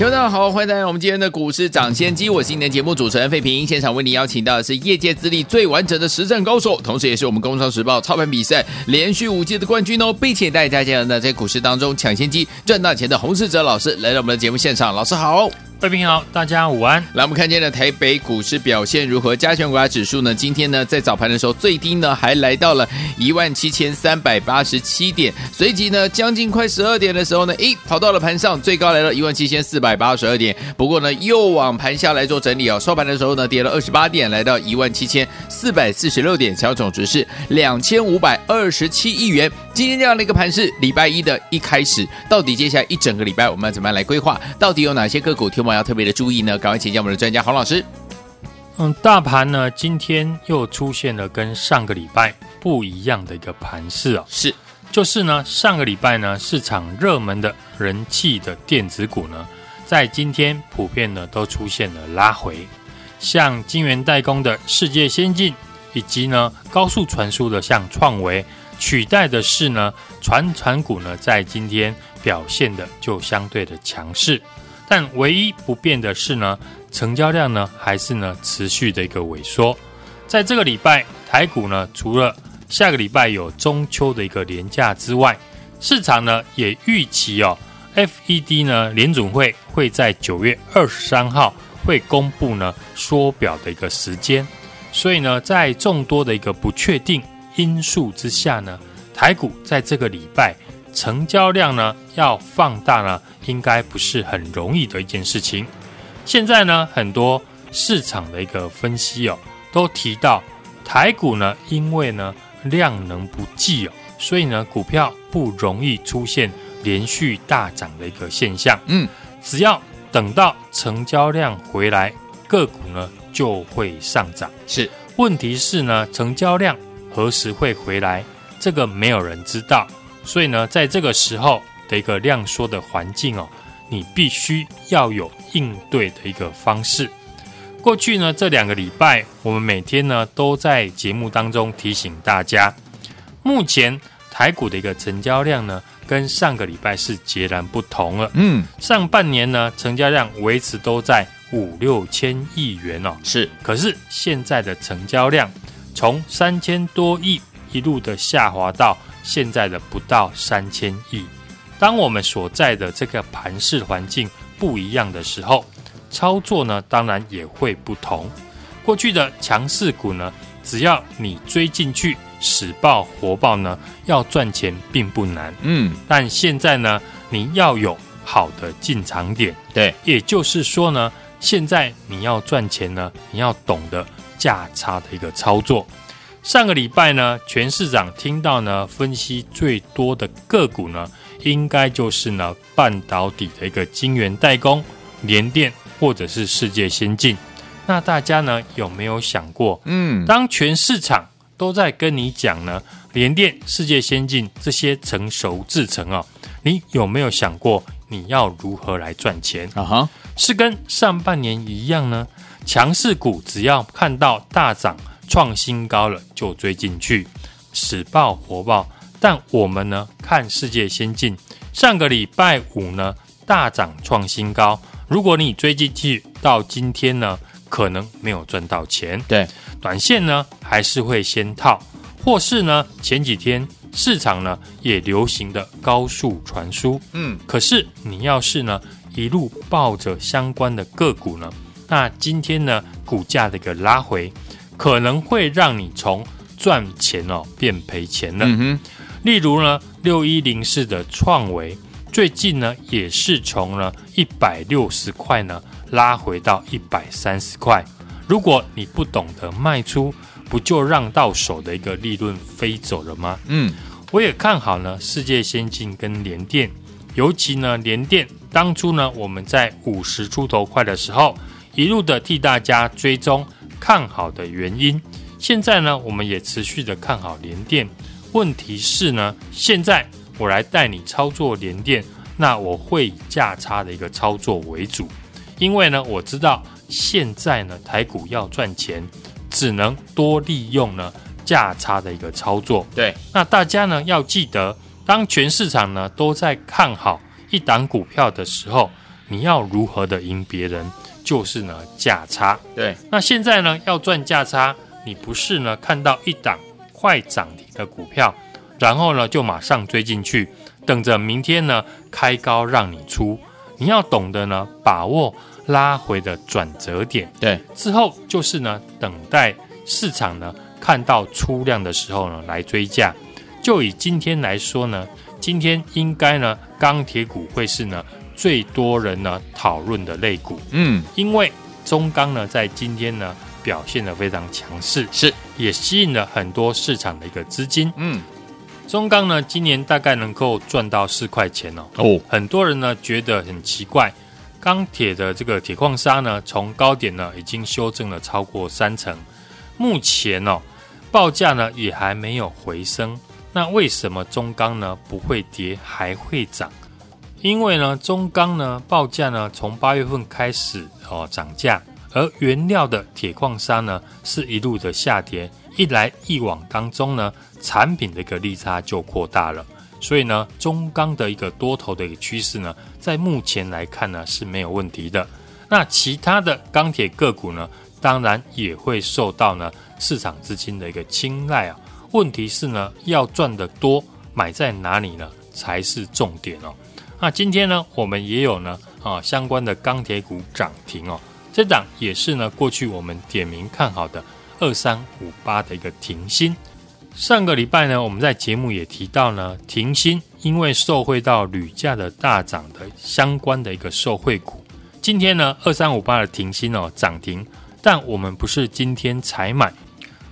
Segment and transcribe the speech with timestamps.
[0.00, 3.66] 听众大家好，欢迎来到我们今天的股市抢先机，我是今天节目主持人费平。
[3.66, 15.50] 现场为您邀请到的是业界资历最完整的实战高手，同时也是我们《工商时报》操盘比赛连续五届的冠军哦，并且带大家呢在股市当中抢先机赚大钱的洪世哲老师来到我们的节目现场，老师好。
[15.80, 17.02] 各位好，大家午安。
[17.14, 19.34] 来，我们看见的台北股市表现如何？
[19.34, 20.34] 加权股价指数呢？
[20.34, 25.32] 今天呢，在早盘的时候最低呢，还来到了一万七千三百八十七点。
[25.50, 30.54] 随即呢，将近快十二点的时候呢，诶，跑到了盘上，最高来到一万七千四百八十二点。
[30.76, 32.78] 不过呢，又往盘下来做整理哦。
[32.78, 39.50] 收盘的时候呢，跌了二十八点，来到一万七千四百四十六点，成交总值是两千五百二十七亿元。
[39.72, 44.38] 今天这样的一个盘势，礼拜一的一开始，到底接下来一整个礼拜我们要怎么样来规划？
[44.58, 45.48] 到底有哪些个股？
[45.48, 46.58] 听我要特别的注意呢？
[46.58, 47.84] 赶快请教我们的专家黄老师。
[48.78, 54.24] 嗯，大盘呢，今天又出现了跟上个礼拜不一样的一个盘势哦。
[54.28, 54.54] 是，
[54.90, 59.46] 就是呢，上个礼拜呢，市场热门的人气的电子股呢，
[59.84, 62.66] 在今天普遍呢都出现了拉回，
[63.18, 65.52] 像晶圆代工的世界先进，
[65.92, 68.44] 以及呢高速传输的像创维。
[68.78, 74.40] 取代的是呢，传产股呢，在今天表现的就相对的强势，
[74.90, 76.58] 但唯一不变的是呢，
[76.90, 79.78] 成交量呢还是呢持续的一个萎缩。
[80.26, 82.34] 在这个礼拜，台股呢除了
[82.68, 85.38] 下个礼拜有中秋的一个连假之外，
[85.78, 87.56] 市场呢也预期哦
[87.94, 94.44] ，FED 呢联准会会在九月二十三号会公布呢缩表的一个时间，
[94.90, 97.22] 所以呢，在众多的一个不确定。
[97.56, 98.78] 因素之下呢，
[99.14, 100.54] 台股在这个礼拜
[100.92, 105.66] 成交量呢要放大呢，应该不是很容易的一件事情。
[106.24, 107.40] 现在呢，很多
[107.72, 109.38] 市场的一个分析哦，
[109.72, 110.42] 都提到
[110.84, 112.34] 台股呢，因为呢
[112.64, 116.50] 量能不济哦，所以呢股票不容易出现
[116.82, 118.78] 连续大涨的一个现象。
[118.86, 119.08] 嗯，
[119.42, 119.80] 只要
[120.12, 122.12] 等到成交量回来，
[122.46, 124.50] 个股呢就会上涨。
[124.66, 126.76] 是，问题是呢成交量。
[127.12, 128.24] 何时会回来？
[128.60, 129.84] 这个没有人知道。
[130.24, 133.48] 所以呢，在这个时候的一个量缩的环境哦，
[133.88, 137.10] 你必须要有应对的一个方式。
[137.82, 142.74] 过去呢，这两个礼拜，我们每天呢都在节目当中提醒大家，
[143.42, 144.00] 目前
[144.30, 148.30] 台股的一个成交量呢，跟上个礼拜是截然不同了。
[148.34, 153.50] 嗯，上半年呢，成交量维持都在五六千亿元哦，是。
[153.62, 155.50] 可是现在的成交量。
[155.92, 157.38] 从三千多亿
[157.72, 161.24] 一路的下滑到现在的不到三千亿，
[161.78, 165.64] 当我们所在的这个盘市环境不一样的时候，
[166.10, 168.30] 操作呢当然也会不同。
[168.84, 170.32] 过去的强势股呢，
[170.64, 175.54] 只要你追进去，死抱活抱呢，要赚钱并不难。
[175.62, 179.54] 嗯，但现在呢，你要有好的进场点。
[179.74, 184.06] 对，也就是说呢，现在你要赚钱呢，你要懂得。
[184.40, 185.86] 价差的一个操作，
[186.42, 191.08] 上个礼拜呢，全市场听到呢分析最多的个股呢，
[191.42, 194.82] 应该就是呢半导体的一个晶圆代工、
[195.22, 197.36] 联电或者是世界先进。
[197.86, 206.24] 那大家呢有没有想过，嗯，当全市场都在跟你讲呢，联电、世界先进这些成熟制程啊，
[206.62, 209.84] 你有没有想过你要如何来赚钱啊？
[209.84, 212.26] 哈，是跟上半年一样呢？
[212.64, 214.96] 强势股只要看到大涨
[215.30, 217.26] 创新高了，就追进去，
[217.72, 218.86] 死抱活抱。
[219.20, 221.36] 但我们呢，看世界先进，
[221.72, 223.14] 上个礼拜五呢
[223.46, 224.80] 大涨创新高。
[225.06, 229.22] 如果你追进去到今天呢，可能没有赚到钱。
[229.28, 229.46] 对，
[229.80, 231.80] 短线呢还是会先套，
[232.24, 237.00] 或是呢前几天市场呢也流行的高速传输。
[237.12, 238.80] 嗯，可是你要是呢
[239.14, 241.52] 一路抱着相关的个股呢？
[241.86, 244.32] 那今天呢，股价的一个拉回，
[244.80, 246.24] 可能会让你从
[246.56, 248.46] 赚钱哦变赔钱了。
[248.46, 248.80] 嗯哼，
[249.24, 251.76] 例如呢，六一零四的创维，
[252.10, 257.84] 最近呢也是从呢一百六十块呢拉回到一百三十块。
[258.26, 260.14] 如果你不懂得卖出，
[260.48, 263.38] 不就让到手的一个利润飞走了吗？
[263.48, 263.70] 嗯，
[264.10, 266.70] 我也看好呢，世界先进跟联电，
[267.14, 271.36] 尤其呢联电，当初呢我们在五十出头块的时候。
[271.76, 273.46] 一路的替大家追踪
[273.80, 275.00] 看好的原因，
[275.38, 277.88] 现在呢，我们也持续的看好联电。
[278.32, 282.04] 问题是呢，现在我来带你操作联电，
[282.36, 285.08] 那我会以价差的一个操作为主，
[285.58, 289.02] 因为呢，我知道现在呢，台股要赚钱，
[289.50, 291.12] 只能多利用呢
[291.44, 292.86] 价差的一个操作。
[292.94, 298.88] 对，那大家呢要记得，当全市场呢都在看好一档股票的时候，
[299.30, 300.84] 你要如何的赢别人，
[301.24, 302.58] 就是呢价差。
[302.74, 304.74] 对，那现在呢要赚价差，
[305.06, 306.58] 你不是呢看到一档
[306.92, 308.34] 快涨停的股票，
[308.78, 310.48] 然后呢就马上追进去，
[310.84, 313.38] 等着明天呢开高让你出。
[313.78, 315.34] 你要懂得呢把握
[315.66, 317.32] 拉回的转折点。
[317.38, 319.54] 对，之后就是呢等待
[319.86, 323.14] 市场呢看到出量的时候呢来追价。
[323.62, 325.06] 就以今天来说呢，
[325.38, 328.04] 今天应该呢钢铁股会是呢
[328.40, 330.58] 最多人呢讨论的类股。
[330.70, 331.52] 嗯，因为
[331.84, 337.92] 中钢呢在今天呢表现的非常强势，是也吸引了很多市场的一个资金。
[337.96, 338.22] 嗯，
[338.88, 341.84] 中钢呢今年大概能够赚到四块钱哦。
[341.96, 344.10] 哦，很多人呢觉得很奇怪，
[344.58, 349.14] 钢铁的这个铁矿砂呢从高点呢已经修正了超过三成，
[349.76, 350.62] 目前哦
[351.10, 353.20] 报价呢也还没有回升。
[353.52, 356.72] 那为什么中钢呢不会跌还会涨？
[357.42, 361.82] 因为呢中钢呢报价呢从八月份开始哦涨价，
[362.12, 367.32] 而原料的铁矿砂呢是一路的下跌，一来一往当中呢
[367.62, 369.64] 产品的一个利差就扩大了，
[370.00, 375.26] 所以呢中钢的一个多头的一个趋势呢在目前来看呢是没有问题的。
[375.68, 377.68] 那其他的钢铁个股呢
[378.02, 381.78] 当然也会受到呢市场资金的一个青睐啊。
[382.12, 384.02] 问题是呢，要赚得多，
[384.34, 385.30] 买在哪里呢？
[385.52, 386.74] 才是重点哦。
[387.22, 391.20] 那今天呢，我们也有呢啊相关的钢铁股涨停哦。
[391.52, 394.24] 这档也是呢，过去我们点名看好的
[394.58, 396.56] 二三五八的一个停薪。
[397.14, 404.64] 上个礼拜呢，我们在节目也提到呢，停薪因为受惠到铝价的大涨的相关的一个受惠股。
[405.02, 407.46] 今天呢，二三五八的停薪哦涨停，
[407.82, 409.70] 但我们不是今天才买。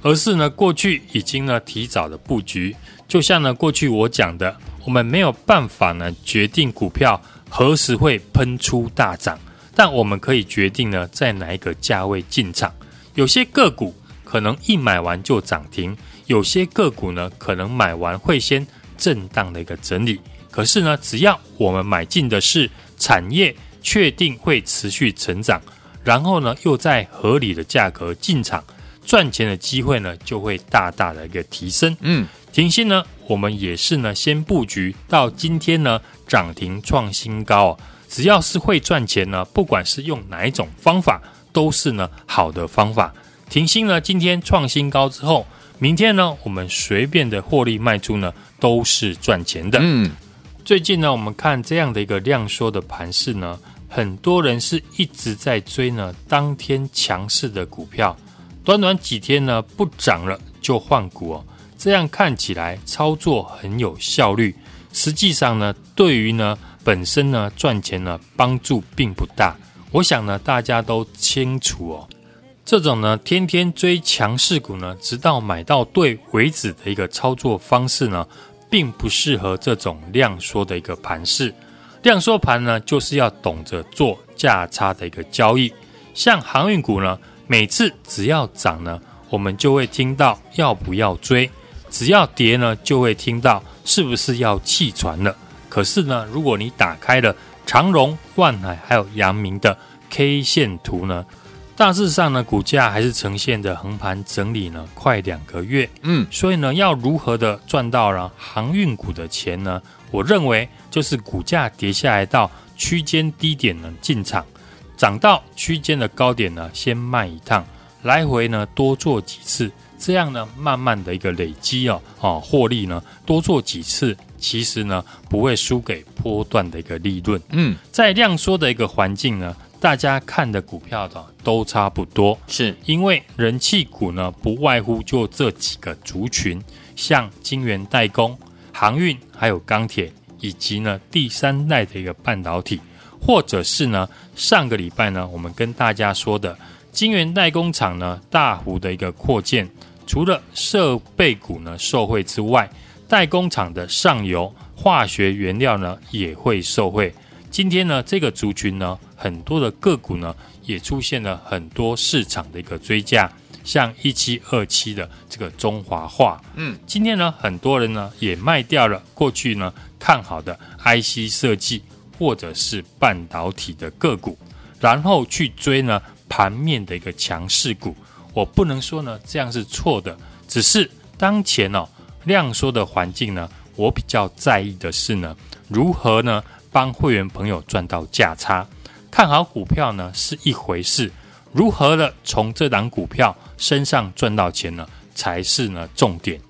[0.00, 2.74] 而是呢，过去已经呢提早的布局，
[3.08, 4.56] 就像呢过去我讲的，
[4.88, 7.20] 我们没有办法呢决定股票
[7.50, 9.38] 何时会喷出大涨，
[9.74, 12.72] 但我们可以决定呢在哪一个价位进场。
[13.14, 13.94] 有些个股
[14.24, 15.94] 可能一买完就涨停，
[16.24, 20.18] 有些个股呢可能买完会先震荡的一个整理。
[20.50, 25.60] 可是呢，只要我们买进的是产业确定会持续成长，
[26.02, 28.64] 然后呢又在合理的价格进场。
[29.04, 31.94] 赚钱的机会呢，就会大大的一个提升。
[32.00, 37.78] 嗯，停欣呢，我们也是呢，先布局到今天呢，涨停创新高哦。
[38.08, 41.22] 只要是会赚钱呢，不管是用哪一种方法，
[41.52, 43.14] 都是呢好的方法。
[43.50, 45.46] 停薪呢，今天创新高之后，
[45.78, 49.78] 明天呢，我们随便的获利卖出呢，都是赚钱的。
[49.82, 50.10] 嗯，
[50.64, 53.60] 最近呢，我们看这样的一个量缩的盘势呢，
[53.90, 58.16] 很多人是一直在追呢当天强势的股票。
[58.64, 61.44] 短短几天呢，不涨了就换股哦，
[61.78, 64.54] 这样看起来操作很有效率。
[64.92, 69.56] 实际上呢，对于呢本身呢赚钱呢帮助并不大。
[69.92, 72.08] 我想呢大家都清楚哦，
[72.64, 78.26] 这种呢天天追强势股呢，直到买到对为止的一个操作方式呢，
[78.68, 81.54] 并不适合这种量缩的一个盘势。
[82.02, 85.72] 量缩盘呢，就是要懂得做价差的一个交易。
[86.12, 87.18] 像航运股呢。
[87.50, 91.48] 每次只要涨呢，我们就会听到要不要追；
[91.90, 95.34] 只要跌呢，就会听到是不是要弃船了。
[95.68, 97.34] 可是呢，如果你打开了
[97.66, 99.76] 长荣、万海还有阳明的
[100.10, 101.24] K 线图呢，
[101.76, 105.88] 大致上呢，股价还是呈现的横盘整理呢，快两个月。
[106.02, 109.80] 嗯，所以呢，要如何的赚到了航运股的钱呢？
[110.10, 114.44] 我认为就是股价跌下来到区间低点呢进场。
[114.96, 117.64] 涨到区间的高点呢，先卖一趟，
[118.02, 127.40] 来回呢多做几次，这样呢慢慢的一个累积哦，哦获利呢多做几次，其实呢不会输给波段的一个利润。
[127.50, 136.62] 嗯，在量缩的一个环境呢，大家看的股票的都差不多，是因为人气股呢不外乎就这几个族群，
[136.94, 138.38] 像晶圆代工、
[138.72, 142.80] 航运，还有钢铁，以及呢第三代的一个半导体。
[143.20, 146.56] 或者是呢，上个礼拜呢，我们跟大家说的
[146.90, 149.68] 晶圆代工厂呢，大幅的一个扩建，
[150.06, 152.68] 除了设备股呢受惠之外，
[153.06, 157.14] 代工厂的上游化学原料呢也会受惠。
[157.50, 163.30] 今天呢，这个族群呢，很多的个股呢也出现了很多市场的一个追价，
[163.64, 171.82] 像一七二七的这个中华化，嗯，今天呢，很多人呢也卖掉了过去呢看好的 IC 设计
[172.18, 174.36] 或者是半导体的个股，
[174.80, 177.96] 然后去追呢盘面的一个强势股。
[178.34, 180.16] 我不能说呢这样是错的，
[180.46, 181.88] 只是当前哦
[182.24, 185.36] 量缩的环境呢，我比较在意的是呢
[185.68, 188.66] 如何呢帮会员朋友赚到价差。
[189.10, 191.10] 看好股票呢是一回事，
[191.52, 196.40] 如何的从这档股票身上赚到钱呢，才是呢重点。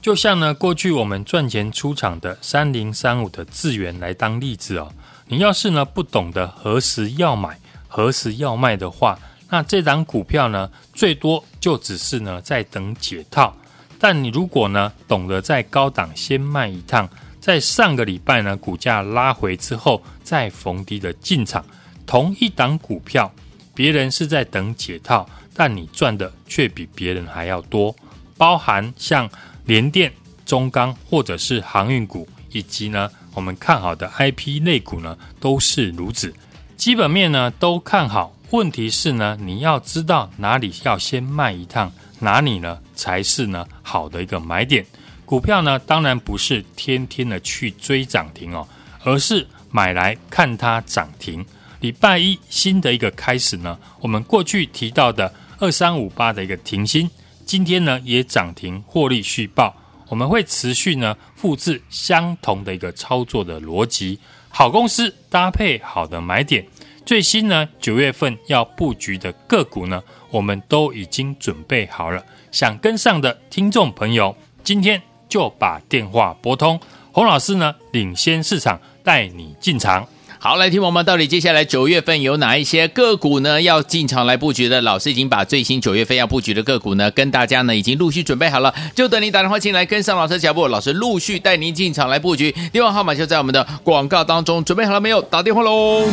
[0.00, 4.90] 就像呢过去我们赚钱出场的三零三五的智原来当例子哦，
[5.26, 9.18] 你要是呢不懂得何时要买、何时要卖的话，
[9.48, 13.56] 那这档股票呢最多就只是呢在等解套。
[13.98, 17.08] 但你如果呢懂得在高档先卖一趟，
[17.40, 21.64] 在上个礼拜呢股价拉回之后再逢低的进场。
[22.06, 23.30] 同一档股票，
[23.74, 27.94] 别人是在等解套，但你赚的却比别人还要多。
[28.36, 29.28] 包含像
[29.64, 30.12] 联电、
[30.46, 36.32] 中钢或者是航运股，以及呢我们看好的 IP 类股呢，都是如此。
[36.78, 44.86] 基本面呢都看好，问题是呢你要知道哪里要先卖一趟，哪里呢才是呢好的一个买点。
[45.26, 48.66] 股票呢当然不是天天的去追涨停哦，
[49.02, 51.44] 而是买来看它涨停。
[51.80, 57.10] 礼拜一新的一个开始呢，我们过去提到的二三五八的一个停薪，
[57.44, 59.74] 今天呢也涨停获利续报，
[60.08, 66.66] 我们会持续呢复制相同的一个操作的逻辑，好公司搭配好的买点，
[67.06, 76.80] 最新呢九月份要布局的个股呢，我们都已经准备好了，想跟上的听众朋友，今天就把电话拨通，
[77.12, 80.06] 洪老师呢领先市场，带你进场。
[80.40, 83.60] 好，来听我们到底接下来九月份有哪一些个股呢？
[83.60, 92.54] 要进场来布局的，老师已经把最新九月份要布局的个股呢，跟大家呢已经陆续准备好了，就等你打电话进来跟上老师的脚步，老师陆续带您进场来布局。
[92.72, 95.20] 电话号码就在我们的广告当中，准备好了没有？
[95.22, 96.04] 打电话喽！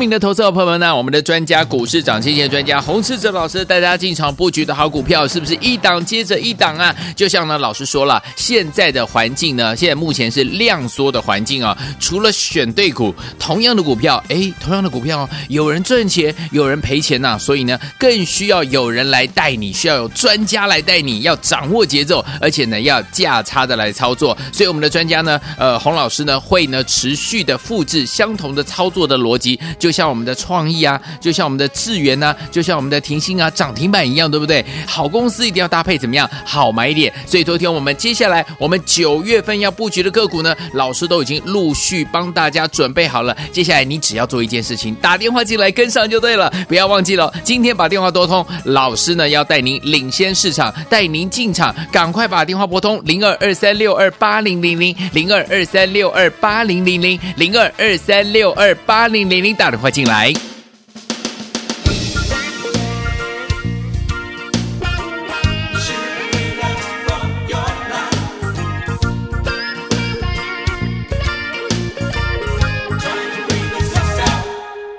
[0.00, 6.96] 明的投资者朋友们呢，我们的专家股市涨跌线专家洪士哲老师带大家进场布局的好股票，是不是一档接着一档啊？
[7.14, 11.76] 就像呢老师说了，现在的环境呢，现在目前是量缩的环境啊。
[12.00, 24.34] 除了选对股，同样的股票，哎，同样的股票，有人赚钱，有人赔钱呐、所以呢，更需要有人来带你，需要有专家来带你，要掌握节奏，而且呢，要价差的来操作。
[24.50, 29.60] 所以我们的专家呢，呃，洪老师呢，会呢持续的复制相同的操作的逻辑。
[29.78, 34.64] 就就像我们的创意啊，就像我们的智原啊，就像我们的停薪啊，涨停板一样，对不对？
[34.86, 36.30] 好公司一定要搭配怎么样？
[36.44, 37.12] 好买点。
[37.26, 43.36] 所以昨天我们接下来我们九月份要布局的个股呢，老师都已经陆续帮大家准备好了。
[43.50, 46.48] 接下来你只要做一件事情，打电话进来跟上就对了。
[46.68, 59.79] 不要忘记了，今天把电话拨通，老师呢要带您领先市场，带您进场，赶快把电话拨通零二二三六二八零零零零二二三六二八零零零零二二三六二八零零零打的。
[59.80, 60.32] 快进来！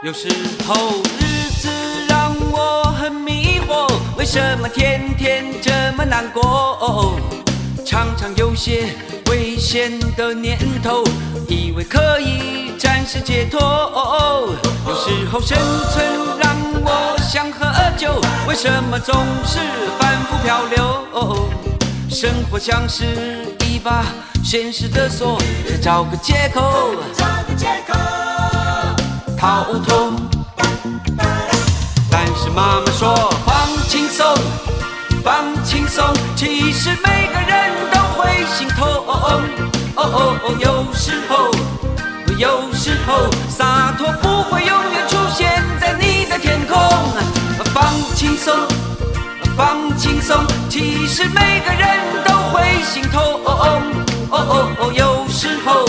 [0.03, 0.27] 有时
[0.67, 1.69] 候日子
[2.09, 7.15] 让我很迷惑，为什么天天这么难过？
[7.85, 8.89] 常常有些
[9.27, 11.03] 危险的念头，
[11.47, 13.59] 以为可以暂时解脱。
[14.88, 15.55] 有时候生
[15.91, 16.03] 存
[16.39, 16.51] 让
[16.83, 19.13] 我想喝酒，为什么总
[19.45, 19.59] 是
[20.00, 21.47] 反复漂流？
[22.09, 23.05] 生活像是
[23.59, 24.03] 一把
[24.43, 27.93] 现实的锁，再找个借口，找个借口
[29.38, 30.13] 逃脱。
[32.09, 34.35] 但是妈妈说放轻松，
[35.23, 36.03] 放轻松，
[36.35, 38.88] 其实每个人都会心痛。
[38.88, 39.43] 哦
[39.97, 40.01] 哦
[40.41, 41.51] 哦，有时候。
[42.41, 46.75] 有时候洒脱不会永远出现在你的天空，
[47.71, 48.51] 放轻松，
[49.55, 51.88] 放轻松，其实每个人
[52.25, 53.21] 都会心痛。
[53.45, 53.79] 哦
[54.31, 55.86] 哦哦哦，有时候，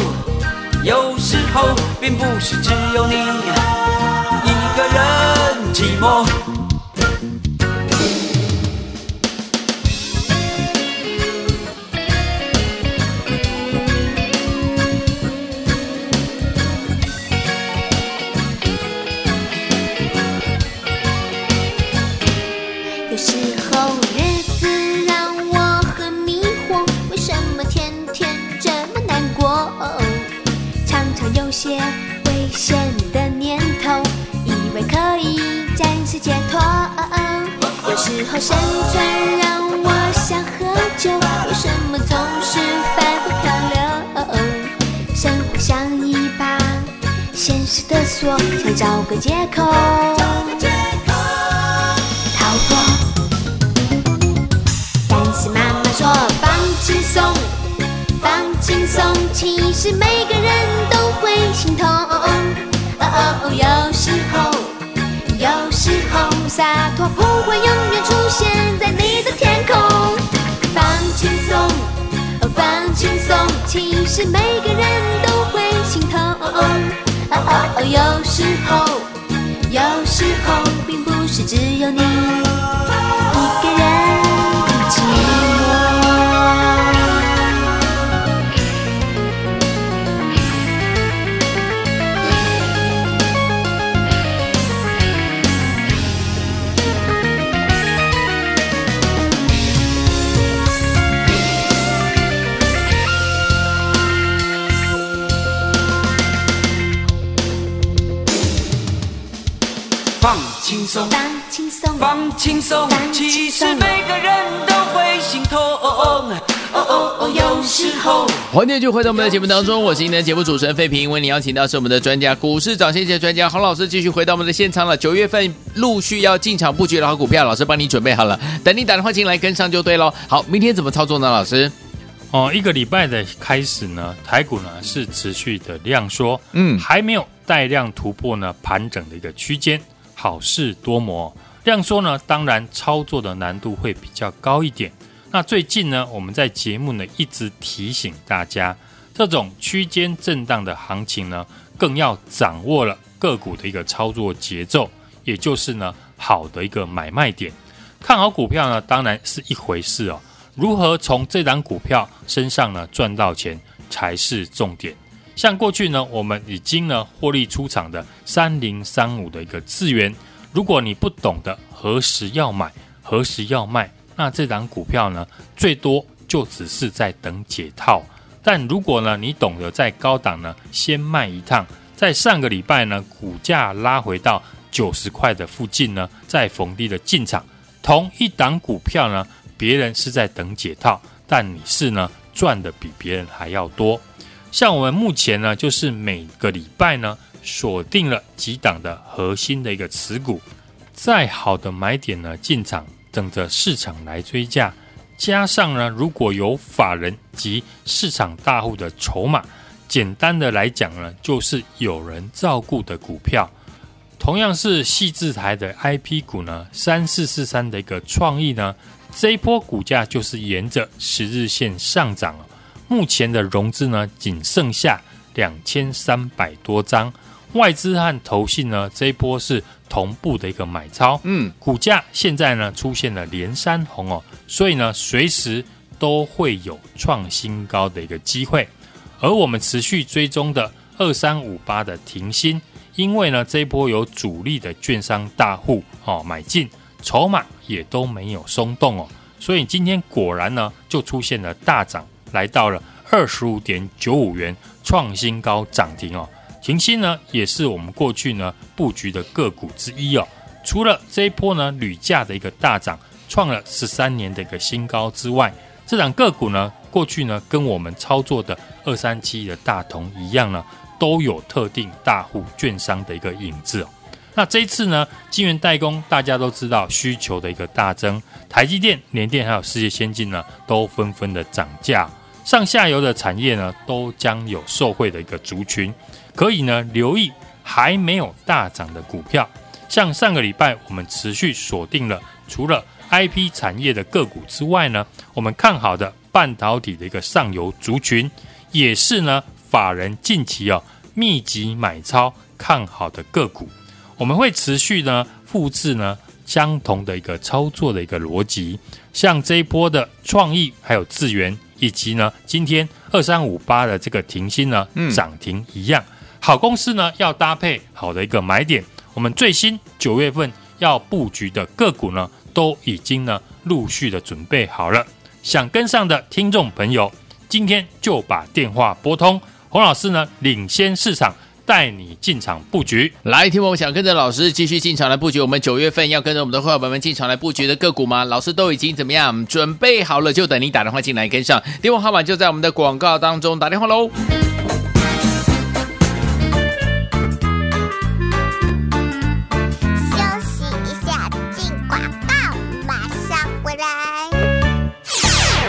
[0.85, 3.15] 有时候并不是只有你
[4.45, 6.62] 一个人寂寞。
[38.43, 38.59] 有时候生
[38.91, 38.93] 存
[39.39, 39.47] 让
[39.85, 40.51] 我想喝
[40.99, 41.09] 酒，
[41.47, 42.59] 为什么总是
[42.97, 43.77] 反复漂流？
[45.15, 45.71] 生活像
[46.05, 46.59] 一把
[47.33, 49.63] 现实的锁，想找个借口
[52.37, 52.77] 逃脱。
[55.09, 57.23] 但是妈妈说放轻松，
[58.21, 60.51] 放轻松，其实每个人
[60.91, 61.89] 都会心痛。
[61.89, 62.29] 哦
[62.99, 64.72] 哦，有时候。
[65.43, 69.77] 有时候洒脱不会永远出现在你的天空。
[70.73, 70.85] 放
[71.17, 71.69] 轻松，
[72.55, 76.21] 放轻松，其实每个人都会心疼。
[77.85, 78.87] 有时候，
[79.69, 82.01] 有时候并不是只有你
[110.63, 115.59] 轻松，放轻松，放轻松，其实每个人都会心痛。
[115.59, 116.39] 哦
[116.73, 118.29] 哦哦，有时候。
[118.53, 124.97] 欢迎继续回到我们的节目当中，我是今天的节目主持人费平，为您邀请到是我们的专家股市涨先机专家洪老师，继续回到我们的现场了。
[124.97, 130.15] 九月份陆续要进场布局的好股票，老师帮你准备好了，等你打电话进来跟上就对喽。
[130.29, 131.29] 好，明天怎么操作呢？
[131.29, 131.71] 老师？
[132.31, 139.79] 哦，一个礼拜的开始呢，台股呢是持续的量缩，嗯，还没有带量突破呢盘整的一个区间。
[140.23, 144.93] 好事多磨，这样说呢，当然操作的难度会比较高一点。
[145.33, 148.77] 那最近呢，我们在节目呢一直提醒大家，
[149.13, 151.45] 这种区间震荡的行情呢，
[151.77, 154.89] 更要掌握了个股的一个操作节奏，
[155.25, 157.53] 也就是呢好的一个买卖点。
[157.99, 160.21] 看好股票呢，当然是一回事哦，
[160.55, 163.59] 如何从这档股票身上呢赚到钱
[163.91, 164.95] 才是重点。
[165.35, 170.15] 像过去呢，我们已经呢获利出场的三零三五的一个资源，
[170.53, 172.71] 如果你不懂得何时要买，
[173.03, 178.03] 何时要卖，那这档股票呢，最多就只是在等解套。
[178.43, 181.67] 但如果呢，你懂得在高档呢先卖一趟，
[181.97, 187.45] 在上个礼拜呢，股价拉回到九十块的附近呢，再逢低的进场，
[187.83, 194.01] 同一档股票呢，别人是在等解套，但你是呢赚的比别人还要多。
[194.53, 200.41] 像我们目前呢，就是每个礼拜呢锁定了几档的核心的一个持股，
[200.93, 204.73] 再好的买点呢进场，等着市场来追价。
[205.17, 209.43] 加上呢，如果有法人及市场大户的筹码，
[209.89, 213.49] 简单的来讲呢，就是有人照顾的股票。
[214.19, 218.75] 同样是矽智财的 IP 股呢，三四四三的一个创意呢，
[219.17, 222.47] 这一波股价就是沿着十日线上涨了。
[222.93, 225.01] 目前的融资呢，仅剩下
[225.35, 227.11] 两千三百多张，
[227.55, 235.65] 外资和投信呢，这一波是同步的一个买超，嗯，股价现在呢出现了连三红哦，所以呢随时
[235.99, 238.69] 都会有创新高的一个机会。
[239.21, 242.61] 而我们持续追踪的二三五八的停薪，
[242.95, 246.69] 因为呢这一波有主力的券商大户哦买进，
[247.01, 249.09] 筹码也都没有松动哦，
[249.41, 252.07] 所以今天果然呢就出现了大涨。
[252.33, 256.29] 来到了二十五点九五元，创新高涨停哦。
[256.61, 260.27] 停欣呢，也是我们过去呢布局的个股之一哦。
[260.65, 265.53] 除了这一波呢铝价的一个大涨，创了十三年的一个新高之外，
[265.87, 270.65] 这档个股呢过去呢跟我们操作的二三七的大同一样呢，
[271.01, 273.89] 都有特定大户券商的一个影子哦。
[274.35, 282.09] 那这一次呢，晶圆代工大家都知道需求的一个大增，台积电、联电还有世界先进呢，都纷纷的涨价。
[282.45, 285.93] 上下游的产业呢，都将有受惠的一个族群，
[286.35, 287.31] 可以呢留意
[287.63, 289.49] 还没有大涨的股票。
[289.89, 298.31] 像上个礼拜我们持续锁定了除了 IP 产业的个股之外呢，我们看好的半导体的一个上游族群，
[298.71, 300.83] 也是呢法人近期哦
[301.15, 303.69] 密集买超看好的个股。
[304.17, 308.79] 我们会持续呢复制呢相同的一个操作的一个逻辑，
[309.13, 311.57] 像这一波的创意还有智源。
[311.83, 316.03] 以及呢，今天二三五八的这个停薪呢，涨停一样。
[316.39, 318.83] 好公司呢，要搭配好的一个买点。
[319.15, 325.05] 我们最新九月份要布局的个股呢，都已经呢陆续的准备好了。
[325.43, 327.11] 想跟上的听众朋友，
[327.49, 329.41] 今天就把电话拨通。
[329.69, 333.13] 洪老师呢，领先市场，带你进场布局。
[333.25, 338.25] 来，听我们想跟着老师继续进场来布局，我们九月份要跟着我们的伙伴们进场来布局的个股吗？
[338.25, 341.63] 老师都已经怎么样准备好了，就等你打电话进来跟上。
[341.81, 344.11] 电话号码就在我们的广告当中，打电话喽。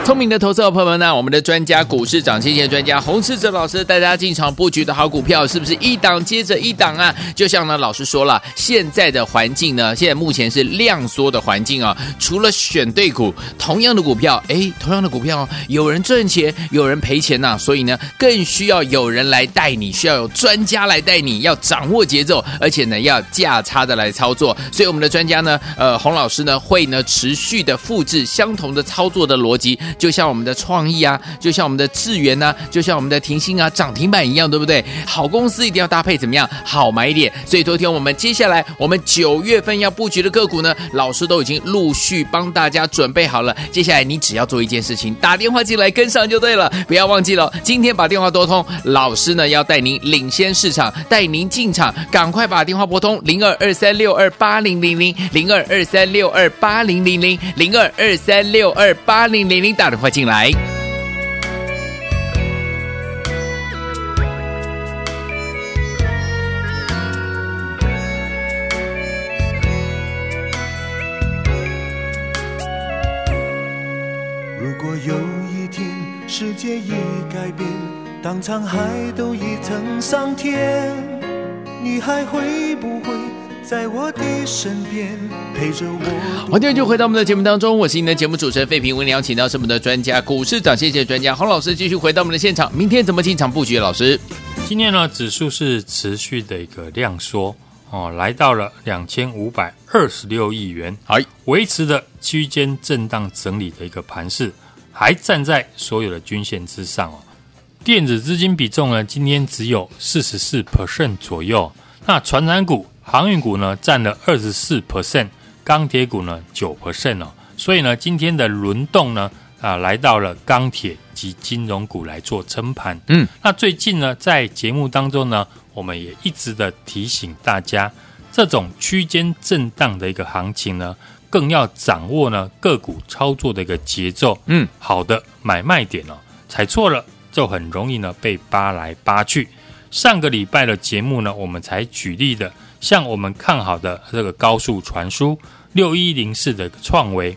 [0.05, 7.15] 聪明的投资者朋友们呢，我们的专家股市涨跌的专家洪世哲老师带大家进场布局的好股票，是不是一档接着一档啊？
[7.33, 11.97] 就像呢老师说了，现在的环境呢，现在目前是量缩的环境啊。
[12.19, 17.57] 除了选对股，同样的股票，哎，同样的股票哦，有人赚钱，有人赔钱呐、啊。
[17.57, 24.55] 所以呢，更需要有人来带你，需要有专家来带你，要掌握节奏，而且呢，要价差的来操作。
[24.69, 29.79] 所以我们的专家呢，呃，洪老师呢，会呢持续的复制相同的操作的逻辑。
[29.97, 34.83] 就像我们的创意啊，就像我们的智源呐，就像我们的停薪啊，涨停板一样，对不对？
[35.05, 36.49] 好公司一定要搭配怎么样？
[36.63, 37.31] 好买点。
[37.45, 43.55] 所以昨天我们接下来我们九月份要布局的个股呢，老师都已经陆续帮大家准备好了。
[43.71, 46.71] 接下来你只要做一件事情，打电话进来跟上就对了。
[46.87, 59.73] 不要忘记了，今天把电话拨通，老师呢要带您领先市场，带您进场，赶快把电话拨通零二二三六二八零零零零二二三六二八零零零零二二三六二八零零零。
[59.83, 60.49] 打电话进来。
[74.57, 75.15] 如果有
[75.51, 75.85] 一天
[76.29, 76.93] 世界已
[77.29, 77.67] 改变，
[78.21, 80.93] 当沧海都已成桑田，
[81.83, 83.32] 你还会不会？
[83.73, 85.17] 在我的身边
[85.55, 86.47] 陪着我。
[86.51, 88.95] 欢迎就回到我们的节目当中，我是您的节目主持人费平。
[88.95, 92.71] 为您邀请到是我们的专家股市长，谢谢专家洪老师，继续回到我们的现场。
[92.71, 93.79] 明天怎么进场布局？
[93.79, 94.19] 老师，
[94.67, 97.55] 今天呢，指数是持续的一个量缩
[97.89, 104.53] 哦，来到了两千五百二十六亿元，还维持的区间震荡整理的一个盘势，
[104.91, 107.17] 还站在所有的均线之上哦。
[107.83, 111.71] 电子资金比重呢，今天只有四十四 percent 左右。
[112.05, 112.85] 那传染股。
[113.03, 115.27] 航运股呢占了二十四 percent，
[115.63, 122.99] 钢铁股呢九 percent 哦，所以呢今天的轮动呢啊来到了钢铁及金融股来做撑盘。
[123.07, 127.91] 嗯，那最近呢在节目当中呢，我们也一直的提醒大家，
[128.31, 130.95] 这种区间震荡的一个行情呢，
[131.29, 134.41] 更要掌握呢个股操作的一个节奏。
[134.45, 139.49] 嗯，好的买卖点哦，踩错了就很容易呢被扒来扒去。
[139.91, 142.51] 上个礼拜的节目呢，我们才举例的。
[142.83, 145.39] 像我们看好的这个高速传输
[145.71, 147.35] 六一零四的创维，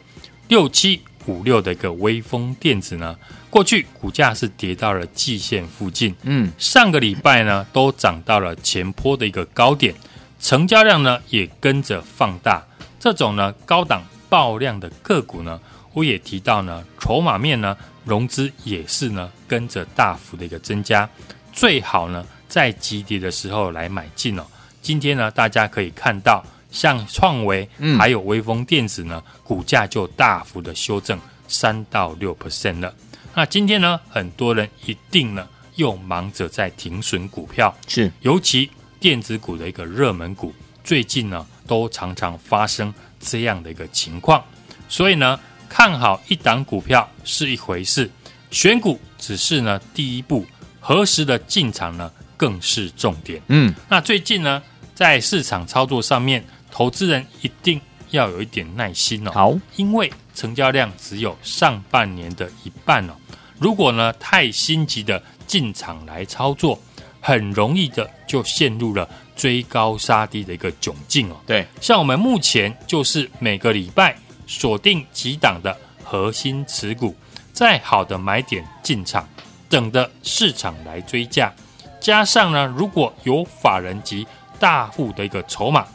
[0.48, 3.16] 六七五六的一个微风电子呢，
[3.48, 9.94] 过去股价是跌到了季线附近，嗯，上个礼拜呢都涨到了前坡的一个高点，
[10.40, 12.60] 成交量呢也跟着放大。
[12.98, 15.60] 这种呢高档爆量的个股呢，
[15.92, 21.08] 我也提到呢，筹码面呢融资也是呢跟着大幅的一个增加，
[21.52, 24.44] 最好呢在急跌的时候来买进哦。
[24.86, 27.68] 今天呢，大家可以看到，像创维，
[27.98, 31.18] 还有微风电子呢，嗯、股价就大幅的修正
[31.48, 32.94] 三到六 percent 了。
[33.34, 38.70] 那今天呢，很多人一定呢又忙着在停损股票，是，尤其
[39.00, 44.40] 电子股的一个热门股，最近呢都常常发生这样的一个情况。
[44.88, 45.36] 所以呢，
[45.68, 48.08] 看好一档股票是一回事，
[48.52, 50.46] 选股只是呢第一步，
[50.78, 53.42] 何时的进场呢更是重点。
[53.48, 54.62] 嗯，那最近呢，
[54.96, 57.78] 在市场操作上面，投资人一定
[58.10, 59.30] 要有一点耐心哦。
[59.30, 63.12] 好，因为成交量只有上半年的一半哦。
[63.58, 66.80] 如果呢太心急的进场来操作，
[67.20, 69.06] 很容易的就陷入了
[69.36, 71.36] 追高杀低的一个窘境哦。
[71.46, 77.14] 对，像我们目前就是每个礼拜锁定几档的核心持股，
[77.52, 79.28] 再好的买点进场，
[79.68, 81.52] 等的市场来追价。
[82.00, 84.26] 加上呢，如果有法人级
[84.58, 85.86] 大户的一个筹码，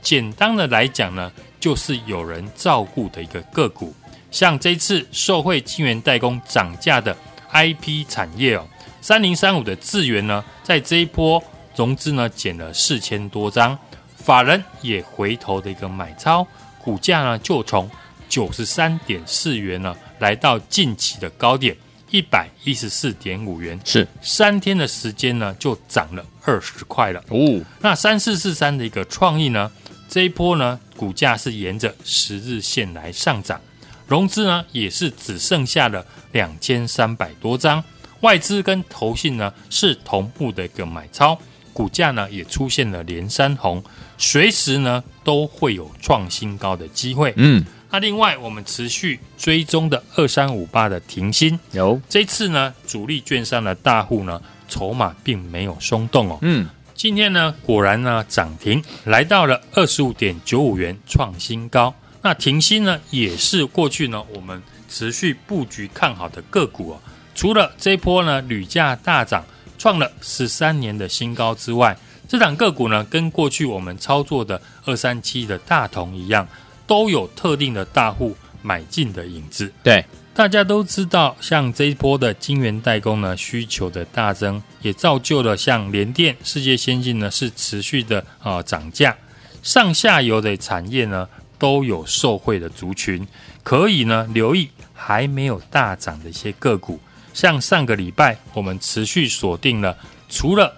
[0.00, 3.94] 简单的来讲呢，就是有人照顾的一个个股，
[4.30, 7.16] 像这次受惠晶圆代工涨价的
[7.52, 8.66] IP 产业哦，
[9.00, 11.42] 三零三五的智源呢，在这一波
[11.74, 13.78] 融资呢减了四千多张，
[14.16, 16.46] 法人也回头的一个买超，
[16.82, 17.90] 股价呢就从
[18.28, 21.76] 九十三点四元呢，来到近期的高点。
[22.10, 24.06] 一百一十四点五元，是。
[24.20, 27.22] 三天的时间呢，就涨了二十块了。
[27.28, 27.60] 哦。
[27.80, 29.70] 那三四四三的一个创意呢，
[30.08, 33.60] 这一波呢，股价是沿着十日线来上涨，
[34.06, 37.82] 融资呢也是只剩下了两千三百多张，
[38.20, 41.38] 外资跟投信呢是同步的一个买超，
[41.72, 43.82] 股价呢也出现了连三红，
[44.18, 47.32] 随时呢都会有创新高的机会。
[47.36, 56.38] 嗯，那另外我们持续追踪的二三五八的停薪，有，这次呢主力券商的大户呢筹码并没有松动哦。
[56.42, 61.94] 嗯，今天呢果然呢涨停来到了二十五点九五元创新高。
[62.22, 67.00] 那停薪呢也是过去呢我们持续布局看好的个股哦。
[67.34, 69.44] 除了这一波呢铝价大涨。
[69.78, 71.96] 创了十三年的新高之外，
[72.28, 76.46] 这档个股呢，跟过去我们操作的二三七的大同一样，
[76.90, 79.72] 都有特定的大户买进的影子。
[79.80, 89.16] 对，大家都知道，像这一波的晶圆代工呢，需求的大增，也造就了像联电、世界先进呢是持续的啊涨价，
[89.62, 91.28] 上下游的产业呢
[91.60, 93.24] 都有受惠的族群，
[93.62, 96.98] 可以呢留意还没有大涨的一些个股。
[97.32, 99.96] 像上个礼拜，我们持续锁定了
[100.28, 100.74] 除了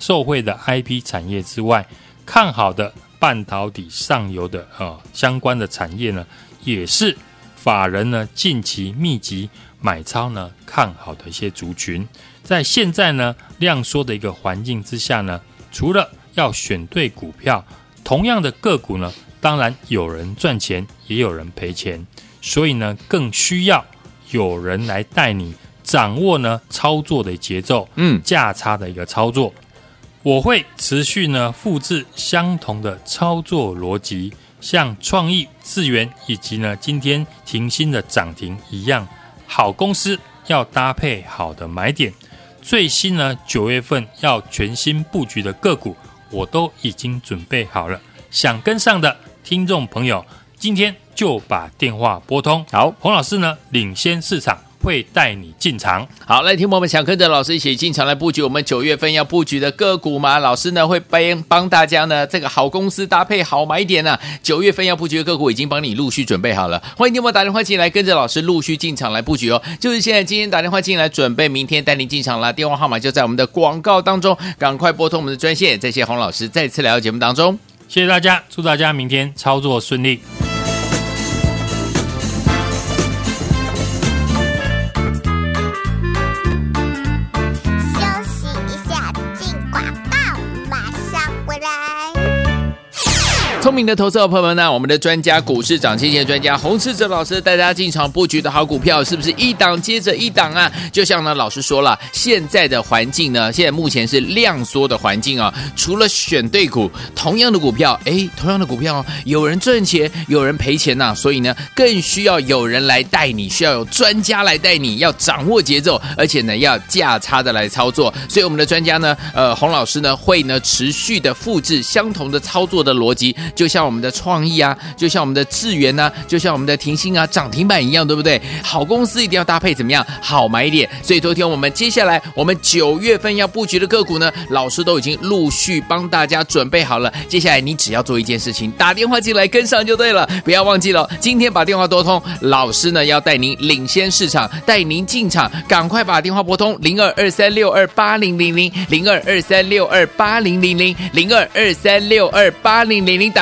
[0.00, 1.86] 受惠的 IP 产业之外，
[2.26, 6.26] 看好的半导体上游的啊相关的产业呢，
[6.64, 7.16] 也是
[7.54, 9.48] 法人呢近期密集
[9.80, 12.04] 买超呢看好的一些族群。
[12.42, 17.64] 在现在呢量缩的一个环境之下呢，除了要选对股票，
[18.02, 22.04] 同样的个股呢，当然有人赚钱，也有人赔钱，
[22.40, 23.86] 所以呢更需要
[24.32, 25.54] 有人来带你。
[25.84, 29.52] 掌握呢操作的节奏，嗯，价差的一个操作，
[30.22, 39.06] 我会持续呢复制相同的操作逻辑，像创意、智源以及呢今天停薪的涨停一样，
[39.46, 42.12] 好公司要搭配好的买点。
[42.62, 45.96] 最新呢九月份要全新布局的个股，
[46.30, 48.00] 我都已经准备好了。
[48.30, 50.24] 想跟上的听众朋友，
[50.56, 52.64] 今天就把电话拨通。
[52.70, 54.56] 好，洪老师呢领先市场。
[54.82, 56.06] 会带你进场。
[56.26, 60.38] 好，来听我们想跟着老师一起进场来布局我们九月份要布局的个股吗？
[60.38, 64.20] 老师呢会帮帮大家呢这个好公司搭配好买点呢、啊。
[64.42, 66.82] 九月份要布局的个股已经帮你陆续准备好了。
[66.96, 69.62] 欢迎你们打电话进来，跟着老师陆续进场来布局哦。
[69.78, 72.52] 就是现在，今天打电话进来，准备明天带您进场啦。
[72.52, 75.78] 电话号码就在我们的广告当中，赶快拨通我们的专线。
[75.78, 80.51] 再谢洪老师再次来到节目当中，谢谢大家，祝大家明天操作顺利。
[93.62, 100.68] 聪明的投资者朋友们呢，我们的专家股市涨跌线专家洪士哲老师带大家进场布局的好股票，是不是一档接着一档啊？
[100.90, 105.54] 就像呢老师说了，现在的环境呢，现在目前是量缩的环境啊。
[105.76, 111.14] 除了选对股，同样的股票，哎，同样的股票，有人赚钱，有人赔钱呐、啊。
[111.14, 118.12] 所以呢，更需要有人来带你，需要有专家来带你，要掌握节奏，而且呢，要价差的来操作。
[118.28, 123.32] 所以我们的专家呢，呃，洪老师呢，会呢持续的复制相同的操作的逻辑。
[123.54, 128.40] 就像我们的创意啊，就像我们的智源呐，就像我们的停薪啊，涨停板一样，对不对？
[128.62, 130.04] 好公司一定要搭配怎么样？
[130.20, 130.88] 好买点。
[131.02, 137.12] 所以昨天我们接下来我们九月份要布局的个股呢，老师都已经陆续帮大家准备好了。
[137.28, 140.26] 接下来你只要做一件事情，打电话进来跟上就对了。
[140.44, 153.41] 不要忘记了，今天把电话拨通，老师呢要带您领先市场，带您进场，赶快把电话拨通零二二三六二八零零零零二二三六二八零零零零二二三六二八零零零打。